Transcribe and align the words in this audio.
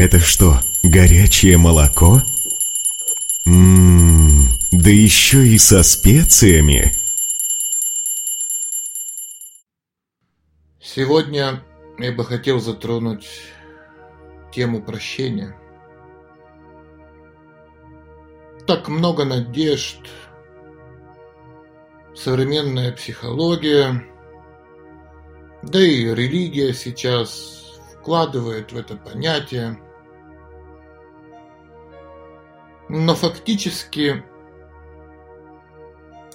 Это 0.00 0.18
что, 0.18 0.60
горячее 0.82 1.58
молоко? 1.58 2.22
Ммм, 3.44 4.48
да 4.72 4.88
еще 4.88 5.46
и 5.46 5.58
со 5.58 5.82
специями. 5.82 6.94
Сегодня 10.80 11.62
я 11.98 12.12
бы 12.12 12.24
хотел 12.24 12.60
затронуть 12.60 13.28
тему 14.54 14.82
прощения. 14.82 15.54
Так 18.66 18.88
много 18.88 19.26
надежд, 19.26 19.98
современная 22.16 22.92
психология, 22.92 24.02
да 25.62 25.78
и 25.78 26.04
религия 26.06 26.72
сейчас 26.72 27.76
вкладывает 27.98 28.72
в 28.72 28.78
это 28.78 28.96
понятие. 28.96 29.78
Но 32.92 33.14
фактически, 33.14 34.24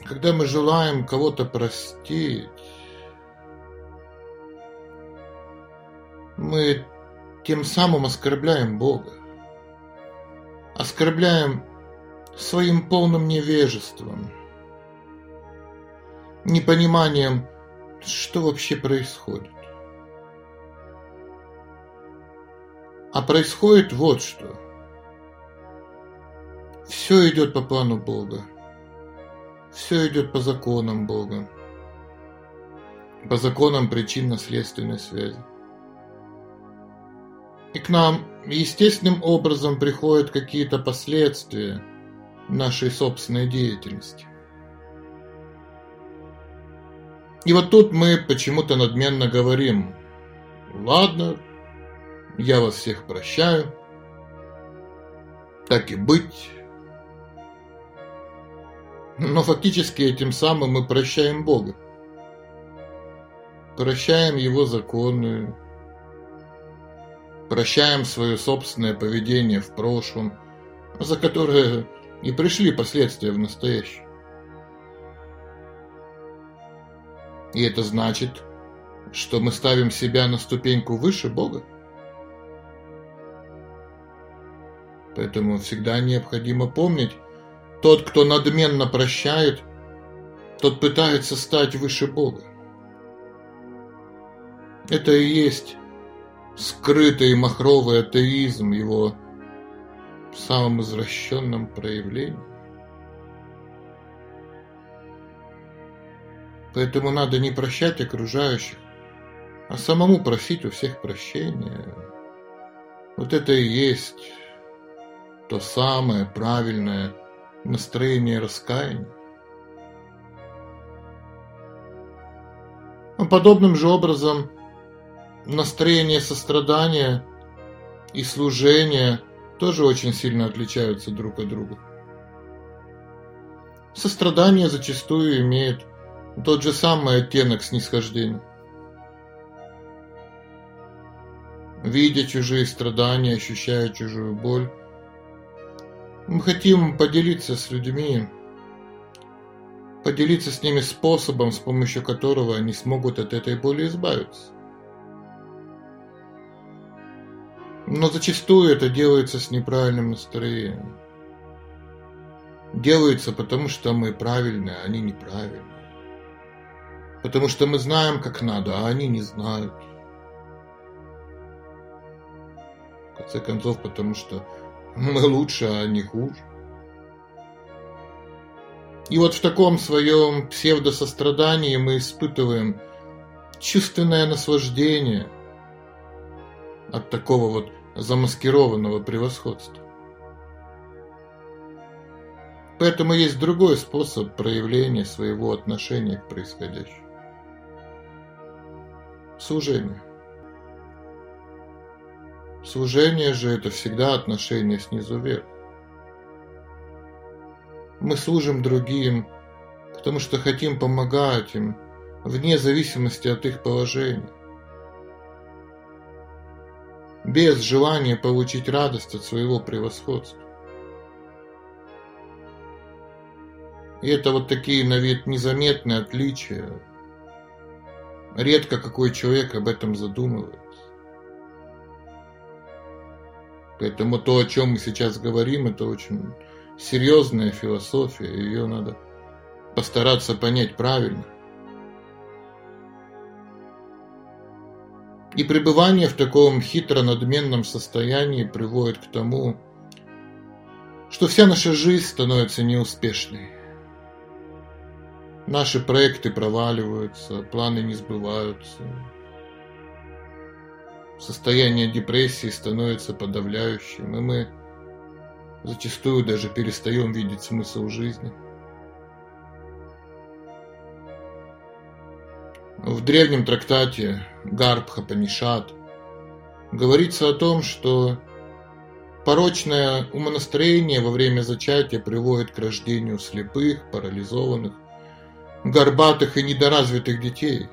когда 0.05 0.31
мы 0.31 0.45
желаем 0.45 1.05
кого-то 1.05 1.43
простить, 1.43 2.47
мы 6.37 6.85
тем 7.43 7.65
самым 7.65 8.05
оскорбляем 8.05 8.79
Бога. 8.79 9.11
Оскорбляем 10.77 11.61
своим 12.37 12.87
полным 12.87 13.27
невежеством, 13.27 14.31
непониманием, 16.45 17.49
что 17.99 18.39
вообще 18.39 18.77
происходит. 18.77 19.51
А 23.11 23.21
происходит 23.21 23.91
вот 23.91 24.21
что. 24.21 24.64
Все 26.87 27.29
идет 27.29 27.53
по 27.53 27.61
плану 27.61 27.97
Бога. 27.97 28.41
Все 29.71 30.07
идет 30.07 30.31
по 30.31 30.39
законам 30.39 31.07
Бога. 31.07 31.49
По 33.29 33.37
законам 33.37 33.89
причинно-следственной 33.89 34.99
связи. 34.99 35.39
И 37.73 37.79
к 37.79 37.89
нам 37.89 38.21
естественным 38.45 39.21
образом 39.23 39.79
приходят 39.79 40.29
какие-то 40.29 40.79
последствия 40.79 41.83
нашей 42.47 42.91
собственной 42.91 43.47
деятельности. 43.47 44.27
И 47.45 47.53
вот 47.53 47.69
тут 47.69 47.91
мы 47.91 48.17
почему-то 48.17 48.75
надменно 48.75 49.27
говорим, 49.27 49.95
ладно, 50.73 51.37
я 52.37 52.59
вас 52.59 52.75
всех 52.75 53.05
прощаю, 53.05 53.73
так 55.67 55.91
и 55.91 55.95
быть. 55.95 56.49
Но 59.17 59.43
фактически 59.43 60.01
этим 60.01 60.31
самым 60.31 60.71
мы 60.71 60.85
прощаем 60.85 61.45
Бога. 61.45 61.75
Прощаем 63.77 64.35
Его 64.35 64.65
законы, 64.65 65.53
Прощаем 67.49 68.05
свое 68.05 68.37
собственное 68.37 68.95
поведение 68.95 69.59
в 69.59 69.75
прошлом, 69.75 70.33
за 70.99 71.15
которое 71.15 71.85
и 72.23 72.31
пришли 72.31 72.71
последствия 72.71 73.31
в 73.31 73.37
настоящем. 73.37 74.03
И 77.53 77.63
это 77.63 77.83
значит, 77.83 78.43
что 79.11 79.39
мы 79.39 79.51
ставим 79.51 79.91
себя 79.91 80.27
на 80.27 80.37
ступеньку 80.37 80.97
выше 80.97 81.29
Бога. 81.29 81.63
Поэтому 85.15 85.59
всегда 85.59 85.99
необходимо 85.99 86.67
помнить, 86.67 87.11
тот, 87.81 88.09
кто 88.09 88.25
надменно 88.25 88.87
прощает, 88.87 89.61
тот 90.59 90.79
пытается 90.79 91.35
стать 91.35 91.75
выше 91.75 92.07
Бога. 92.07 92.41
Это 94.89 95.11
и 95.11 95.25
есть 95.25 95.77
скрытый 96.55 97.35
махровый 97.35 98.01
атеизм 98.01 98.71
его 98.71 99.15
в 100.31 100.37
самом 100.37 100.81
извращенном 100.81 101.67
проявлении. 101.67 102.39
Поэтому 106.73 107.09
надо 107.09 107.39
не 107.39 107.51
прощать 107.51 108.01
окружающих, 108.01 108.77
а 109.69 109.77
самому 109.77 110.23
просить 110.23 110.65
у 110.65 110.69
всех 110.71 111.01
прощения. 111.01 111.95
Вот 113.17 113.33
это 113.33 113.53
и 113.53 113.63
есть 113.63 114.33
то 115.49 115.59
самое 115.59 116.25
правильное 116.25 117.13
настроение 117.65 118.39
раскаяния. 118.39 119.07
Подобным 123.29 123.75
же 123.75 123.87
образом 123.87 124.51
настроение 125.45 126.21
сострадания 126.21 127.25
и 128.13 128.23
служения 128.23 129.21
тоже 129.59 129.85
очень 129.85 130.13
сильно 130.13 130.45
отличаются 130.45 131.11
друг 131.11 131.39
от 131.39 131.49
друга. 131.49 131.79
Сострадание 133.93 134.69
зачастую 134.69 135.41
имеет 135.41 135.85
тот 136.43 136.61
же 136.61 136.73
самый 136.73 137.21
оттенок 137.21 137.63
снисхождения. 137.63 138.41
Видя 141.83 142.27
чужие 142.27 142.65
страдания, 142.65 143.35
ощущая 143.35 143.89
чужую 143.89 144.35
боль, 144.35 144.69
мы 146.27 146.41
хотим 146.41 146.97
поделиться 146.97 147.55
с 147.55 147.69
людьми, 147.69 148.27
поделиться 150.03 150.51
с 150.51 150.63
ними 150.63 150.79
способом, 150.79 151.51
с 151.51 151.59
помощью 151.59 152.03
которого 152.03 152.55
они 152.55 152.73
смогут 152.73 153.19
от 153.19 153.33
этой 153.33 153.57
боли 153.57 153.87
избавиться. 153.87 154.51
Но 157.87 158.07
зачастую 158.07 158.71
это 158.71 158.89
делается 158.89 159.39
с 159.39 159.51
неправильным 159.51 160.11
настроением. 160.11 160.97
Делается 162.73 163.31
потому, 163.31 163.67
что 163.67 163.93
мы 163.93 164.11
правильные, 164.11 164.75
а 164.75 164.85
они 164.85 165.01
неправильные. 165.01 165.61
Потому 167.21 167.47
что 167.47 167.67
мы 167.67 167.77
знаем, 167.77 168.21
как 168.21 168.41
надо, 168.41 168.75
а 168.75 168.87
они 168.87 169.07
не 169.07 169.21
знают. 169.21 169.73
В 173.13 173.17
конце 173.17 173.39
концов, 173.39 173.81
потому 173.81 174.15
что 174.15 174.45
мы 174.95 175.21
лучше, 175.25 175.65
а 175.65 175.81
они 175.81 176.01
хуже. 176.01 176.35
И 179.09 179.17
вот 179.17 179.33
в 179.33 179.41
таком 179.41 179.77
своем 179.77 180.47
псевдосострадании 180.47 181.77
мы 181.77 181.97
испытываем 181.97 182.79
чувственное 183.59 184.25
наслаждение– 184.25 185.27
от 186.91 187.09
такого 187.09 187.51
вот 187.51 187.71
замаскированного 187.95 189.01
превосходства. 189.01 189.83
Поэтому 192.79 193.13
есть 193.13 193.39
другой 193.39 193.77
способ 193.77 194.35
проявления 194.35 195.05
своего 195.05 195.53
отношения 195.53 196.17
к 196.17 196.27
происходящему. 196.27 197.07
Служение. 199.39 200.01
Служение 202.75 203.31
же 203.31 203.51
это 203.51 203.69
всегда 203.69 204.15
отношение 204.15 204.79
снизу 204.79 205.17
вверх. 205.17 205.45
Мы 208.01 208.17
служим 208.17 208.61
другим, 208.61 209.29
потому 209.93 210.19
что 210.19 210.37
хотим 210.37 210.77
помогать 210.77 211.55
им, 211.55 211.77
вне 212.25 212.57
зависимости 212.57 213.29
от 213.29 213.45
их 213.45 213.63
положения 213.63 214.29
без 217.23 217.61
желания 217.61 218.17
получить 218.17 218.67
радость 218.67 219.15
от 219.15 219.23
своего 219.23 219.61
превосходства. 219.61 220.41
И 224.01 224.09
это 224.09 224.31
вот 224.31 224.49
такие 224.49 224.85
на 224.85 224.97
вид 224.97 225.27
незаметные 225.27 225.99
отличия. 225.99 226.81
Редко 228.35 228.79
какой 228.79 229.13
человек 229.13 229.55
об 229.55 229.69
этом 229.69 229.95
задумывается. 229.95 230.64
Поэтому 233.79 234.17
то, 234.19 234.37
о 234.37 234.45
чем 234.45 234.71
мы 234.71 234.77
сейчас 234.77 235.17
говорим, 235.17 235.67
это 235.67 235.85
очень 235.85 236.33
серьезная 236.77 237.51
философия, 237.51 238.27
ее 238.27 238.67
надо 238.67 238.97
постараться 239.75 240.35
понять 240.35 240.75
правильно. 240.75 241.25
И 245.35 245.43
пребывание 245.43 246.07
в 246.07 246.13
таком 246.13 246.61
хитро-надменном 246.61 247.65
состоянии 247.65 248.45
приводит 248.45 248.99
к 248.99 249.11
тому, 249.11 249.57
что 251.09 251.27
вся 251.27 251.45
наша 251.45 251.73
жизнь 251.73 252.05
становится 252.05 252.63
неуспешной. 252.63 253.49
Наши 255.45 255.79
проекты 255.79 256.31
проваливаются, 256.31 257.43
планы 257.43 257.79
не 257.79 257.93
сбываются. 257.93 258.81
Состояние 261.19 261.87
депрессии 261.87 262.49
становится 262.49 263.13
подавляющим, 263.13 264.15
и 264.15 264.19
мы 264.19 264.47
зачастую 265.63 266.25
даже 266.25 266.49
перестаем 266.49 267.11
видеть 267.11 267.41
смысл 267.41 267.87
жизни. 267.87 268.31
В 272.77 273.03
древнем 273.03 273.45
трактате 273.45 274.21
Гарбха 274.43 275.01
Панишат 275.01 275.71
говорится 276.71 277.29
о 277.29 277.33
том, 277.33 277.63
что 277.63 278.19
порочное 279.25 280.05
умонастроение 280.13 281.01
во 281.01 281.09
время 281.09 281.41
зачатия 281.41 281.99
приводит 281.99 282.51
к 282.51 282.59
рождению 282.59 283.17
слепых, 283.17 283.89
парализованных, 283.91 284.73
горбатых 285.63 286.37
и 286.37 286.43
недоразвитых 286.43 287.19
детей. 287.19 287.67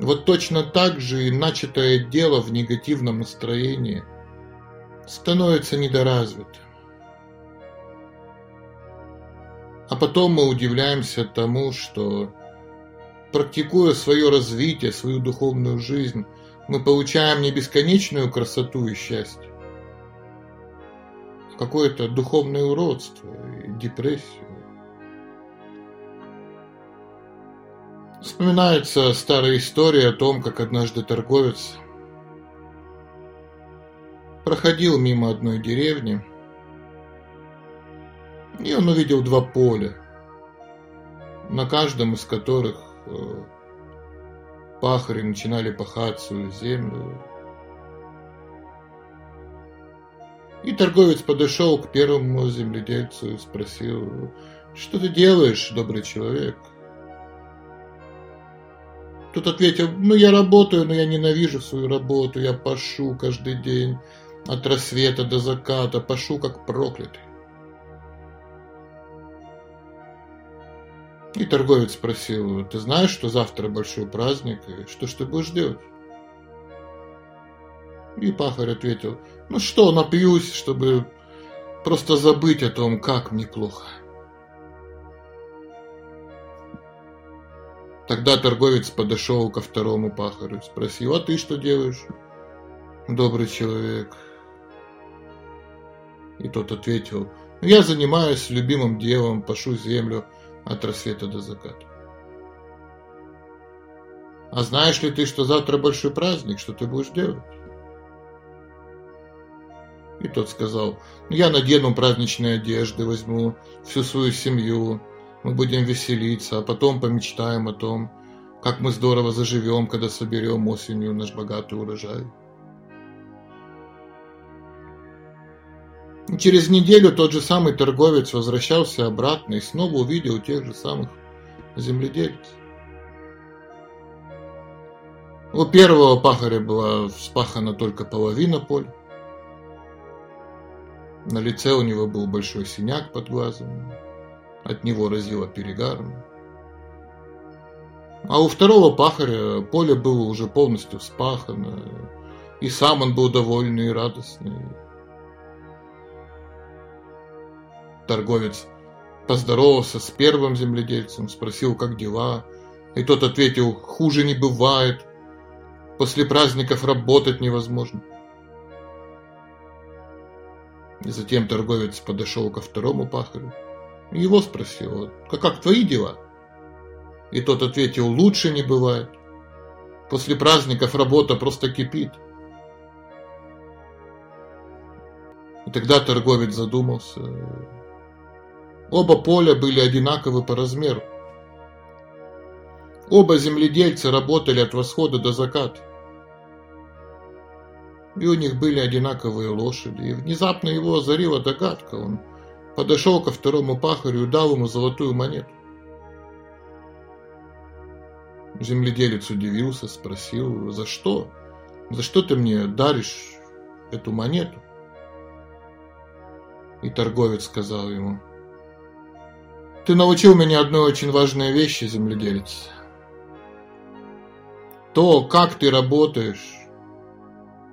Вот 0.00 0.24
точно 0.24 0.62
так 0.62 1.00
же 1.00 1.24
и 1.24 1.30
начатое 1.30 1.98
дело 1.98 2.40
в 2.40 2.52
негативном 2.52 3.18
настроении 3.18 4.04
становится 5.06 5.76
недоразвитым. 5.76 6.62
А 9.88 9.96
потом 9.96 10.34
мы 10.34 10.46
удивляемся 10.46 11.24
тому, 11.24 11.72
что 11.72 12.32
практикуя 13.32 13.94
свое 13.94 14.30
развитие, 14.30 14.92
свою 14.92 15.18
духовную 15.18 15.78
жизнь, 15.78 16.26
мы 16.68 16.84
получаем 16.84 17.40
не 17.40 17.50
бесконечную 17.50 18.30
красоту 18.30 18.86
и 18.86 18.94
счастье, 18.94 19.50
а 21.54 21.58
какое-то 21.58 22.08
духовное 22.08 22.62
уродство 22.62 23.30
и 23.64 23.72
депрессию. 23.80 24.47
Вспоминается 28.28 29.14
старая 29.14 29.56
история 29.56 30.08
о 30.08 30.12
том, 30.12 30.42
как 30.42 30.60
однажды 30.60 31.02
торговец 31.02 31.78
проходил 34.44 34.98
мимо 34.98 35.30
одной 35.30 35.58
деревни, 35.58 36.22
и 38.58 38.74
он 38.74 38.86
увидел 38.86 39.22
два 39.22 39.40
поля, 39.40 39.94
на 41.48 41.64
каждом 41.64 42.12
из 42.12 42.26
которых 42.26 42.76
э, 43.06 43.44
пахари 44.82 45.22
начинали 45.22 45.70
пахать 45.70 46.20
свою 46.20 46.50
землю. 46.50 47.24
И 50.64 50.72
торговец 50.72 51.22
подошел 51.22 51.78
к 51.78 51.90
первому 51.92 52.46
земледельцу 52.50 53.32
и 53.32 53.38
спросил, 53.38 54.30
что 54.74 55.00
ты 55.00 55.08
делаешь, 55.08 55.72
добрый 55.74 56.02
человек? 56.02 56.58
Тот 59.38 59.54
ответил, 59.54 59.88
ну 59.96 60.16
я 60.16 60.32
работаю, 60.32 60.84
но 60.84 60.92
я 60.92 61.06
ненавижу 61.06 61.60
свою 61.60 61.86
работу, 61.86 62.40
я 62.40 62.52
пашу 62.52 63.16
каждый 63.16 63.54
день 63.54 63.96
от 64.48 64.66
рассвета 64.66 65.22
до 65.22 65.38
заката, 65.38 66.00
пашу 66.00 66.40
как 66.40 66.66
проклятый. 66.66 67.20
И 71.36 71.44
торговец 71.44 71.92
спросил, 71.92 72.64
ты 72.64 72.80
знаешь, 72.80 73.10
что 73.10 73.28
завтра 73.28 73.68
большой 73.68 74.08
праздник, 74.08 74.58
и 74.66 74.90
что 74.90 75.06
ж 75.06 75.12
ты 75.12 75.24
будешь 75.24 75.50
делать? 75.50 75.78
И 78.20 78.32
пахарь 78.32 78.72
ответил, 78.72 79.20
ну 79.50 79.60
что, 79.60 79.92
напьюсь, 79.92 80.52
чтобы 80.52 81.06
просто 81.84 82.16
забыть 82.16 82.64
о 82.64 82.70
том, 82.70 83.00
как 83.00 83.30
мне 83.30 83.46
плохо. 83.46 83.86
Тогда 88.08 88.38
торговец 88.38 88.88
подошел 88.88 89.50
ко 89.50 89.60
второму 89.60 90.10
пахарю, 90.10 90.62
спросил, 90.62 91.14
а 91.14 91.20
ты 91.20 91.36
что 91.36 91.58
делаешь, 91.58 92.02
добрый 93.06 93.46
человек? 93.46 94.16
И 96.38 96.48
тот 96.48 96.72
ответил, 96.72 97.30
я 97.60 97.82
занимаюсь 97.82 98.48
любимым 98.48 98.98
делом, 98.98 99.42
пашу 99.42 99.76
землю, 99.76 100.24
от 100.64 100.84
рассвета 100.86 101.26
до 101.26 101.40
заката. 101.40 101.86
А 104.50 104.62
знаешь 104.62 105.02
ли 105.02 105.10
ты, 105.10 105.26
что 105.26 105.44
завтра 105.44 105.76
большой 105.76 106.10
праздник, 106.10 106.58
что 106.58 106.72
ты 106.72 106.86
будешь 106.86 107.10
делать? 107.10 107.42
И 110.20 110.28
тот 110.28 110.48
сказал, 110.48 110.98
я 111.28 111.50
надену 111.50 111.94
праздничные 111.94 112.56
одежды, 112.56 113.04
возьму 113.04 113.54
всю 113.84 114.02
свою 114.02 114.32
семью, 114.32 115.00
мы 115.44 115.54
будем 115.54 115.84
веселиться, 115.84 116.58
а 116.58 116.62
потом 116.62 117.00
помечтаем 117.00 117.68
о 117.68 117.72
том, 117.72 118.10
как 118.62 118.80
мы 118.80 118.90
здорово 118.90 119.32
заживем, 119.32 119.86
когда 119.86 120.08
соберем 120.08 120.66
осенью 120.68 121.14
наш 121.14 121.32
богатый 121.32 121.74
урожай. 121.74 122.24
Через 126.38 126.68
неделю 126.68 127.12
тот 127.12 127.32
же 127.32 127.40
самый 127.40 127.72
торговец 127.72 128.34
возвращался 128.34 129.06
обратно 129.06 129.54
и 129.54 129.60
снова 129.60 129.94
увидел 129.94 130.38
тех 130.40 130.64
же 130.66 130.74
самых 130.74 131.08
земледельцев. 131.76 132.54
У 135.54 135.64
первого 135.64 136.20
пахаря 136.20 136.60
была 136.60 137.08
вспахана 137.08 137.72
только 137.72 138.04
половина 138.04 138.60
поля. 138.60 138.94
На 141.24 141.38
лице 141.38 141.72
у 141.72 141.82
него 141.82 142.06
был 142.06 142.26
большой 142.26 142.66
синяк 142.66 143.12
под 143.12 143.30
глазом. 143.30 143.90
От 144.64 144.84
него 144.84 145.08
разило 145.08 145.46
перегаром. 145.46 146.12
А 148.28 148.40
у 148.40 148.48
второго 148.48 148.94
пахаря 148.94 149.62
поле 149.62 149.94
было 149.94 150.22
уже 150.22 150.46
полностью 150.46 150.98
вспахано, 150.98 151.82
и 152.60 152.68
сам 152.68 153.02
он 153.02 153.14
был 153.14 153.30
довольный 153.30 153.86
и 153.86 153.92
радостный. 153.92 154.66
Торговец 158.06 158.66
поздоровался 159.26 160.00
с 160.00 160.10
первым 160.10 160.56
земледельцем, 160.56 161.28
спросил, 161.28 161.74
как 161.74 161.96
дела, 161.96 162.44
и 162.94 163.04
тот 163.04 163.22
ответил, 163.22 163.74
хуже 163.74 164.24
не 164.24 164.34
бывает, 164.34 165.06
после 165.98 166.24
праздников 166.24 166.84
работать 166.84 167.40
невозможно. 167.40 168.02
И 171.04 171.10
затем 171.10 171.46
торговец 171.46 172.00
подошел 172.00 172.50
ко 172.50 172.60
второму 172.60 173.06
пахарю. 173.06 173.52
Его 174.10 174.40
спросил, 174.40 175.10
как, 175.30 175.40
как 175.40 175.60
твои 175.60 175.82
дела? 175.82 176.16
И 177.30 177.40
тот 177.40 177.62
ответил, 177.62 178.08
лучше 178.08 178.50
не 178.50 178.62
бывает. 178.62 179.10
После 180.10 180.34
праздников 180.34 180.94
работа 180.94 181.34
просто 181.34 181.70
кипит. 181.70 182.12
И 185.66 185.70
тогда 185.70 186.00
торговец 186.00 186.54
задумался, 186.54 187.20
Оба 188.90 189.16
поля 189.16 189.54
были 189.54 189.80
одинаковы 189.80 190.42
по 190.42 190.56
размеру. 190.56 191.02
Оба 193.10 193.36
земледельца 193.36 194.10
работали 194.10 194.60
от 194.60 194.74
восхода 194.74 195.18
до 195.18 195.32
заката. 195.32 195.80
И 198.16 198.26
у 198.26 198.34
них 198.34 198.58
были 198.58 198.80
одинаковые 198.80 199.50
лошади. 199.50 200.08
И 200.08 200.12
внезапно 200.14 200.68
его 200.68 200.96
озарила 200.96 201.40
догадка. 201.40 201.96
Он 201.96 202.20
подошел 202.78 203.20
ко 203.20 203.32
второму 203.32 203.76
пахарю 203.76 204.22
и 204.22 204.30
дал 204.30 204.54
ему 204.54 204.68
золотую 204.68 205.12
монету. 205.12 205.50
Земледелец 208.60 209.30
удивился, 209.30 209.88
спросил, 209.88 210.70
за 210.70 210.86
что? 210.86 211.28
За 211.90 212.04
что 212.04 212.22
ты 212.22 212.36
мне 212.36 212.68
даришь 212.68 213.32
эту 213.90 214.12
монету? 214.12 214.62
И 216.80 216.88
торговец 216.88 217.46
сказал 217.46 217.90
ему, 217.90 218.20
ты 219.84 219.96
научил 219.96 220.36
меня 220.36 220.60
одной 220.60 220.82
очень 220.82 221.10
важной 221.10 221.50
вещи, 221.50 221.86
земледелец. 221.86 222.68
То, 224.94 225.24
как 225.24 225.56
ты 225.56 225.72
работаешь, 225.72 226.54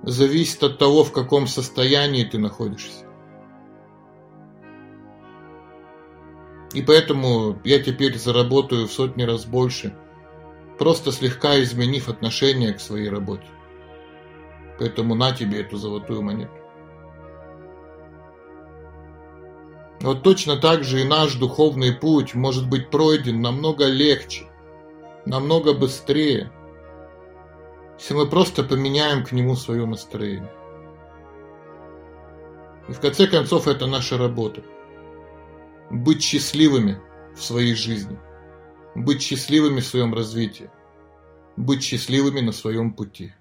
зависит 0.02 0.64
от 0.64 0.78
того, 0.78 1.04
в 1.04 1.12
каком 1.12 1.46
состоянии 1.46 2.24
ты 2.24 2.38
находишься. 2.38 3.05
И 6.76 6.82
поэтому 6.82 7.58
я 7.64 7.82
теперь 7.82 8.18
заработаю 8.18 8.86
в 8.86 8.92
сотни 8.92 9.22
раз 9.22 9.46
больше, 9.46 9.96
просто 10.78 11.10
слегка 11.10 11.58
изменив 11.62 12.10
отношение 12.10 12.74
к 12.74 12.80
своей 12.80 13.08
работе. 13.08 13.46
Поэтому 14.78 15.14
на 15.14 15.32
тебе 15.32 15.62
эту 15.62 15.78
золотую 15.78 16.20
монету. 16.20 16.52
Вот 20.02 20.22
точно 20.22 20.58
так 20.58 20.84
же 20.84 21.00
и 21.00 21.04
наш 21.04 21.36
духовный 21.36 21.94
путь 21.94 22.34
может 22.34 22.68
быть 22.68 22.90
пройден 22.90 23.40
намного 23.40 23.86
легче, 23.86 24.44
намного 25.24 25.72
быстрее, 25.72 26.52
если 27.98 28.12
мы 28.12 28.26
просто 28.26 28.62
поменяем 28.62 29.24
к 29.24 29.32
нему 29.32 29.56
свое 29.56 29.86
настроение. 29.86 30.52
И 32.86 32.92
в 32.92 33.00
конце 33.00 33.26
концов 33.26 33.66
это 33.66 33.86
наша 33.86 34.18
работа. 34.18 34.62
Быть 35.90 36.22
счастливыми 36.22 36.98
в 37.36 37.42
своей 37.42 37.74
жизни, 37.74 38.18
быть 38.94 39.22
счастливыми 39.22 39.80
в 39.80 39.86
своем 39.86 40.14
развитии. 40.14 40.70
быть 41.56 41.82
счастливыми 41.82 42.40
на 42.40 42.52
своем 42.52 42.92
пути. 42.92 43.32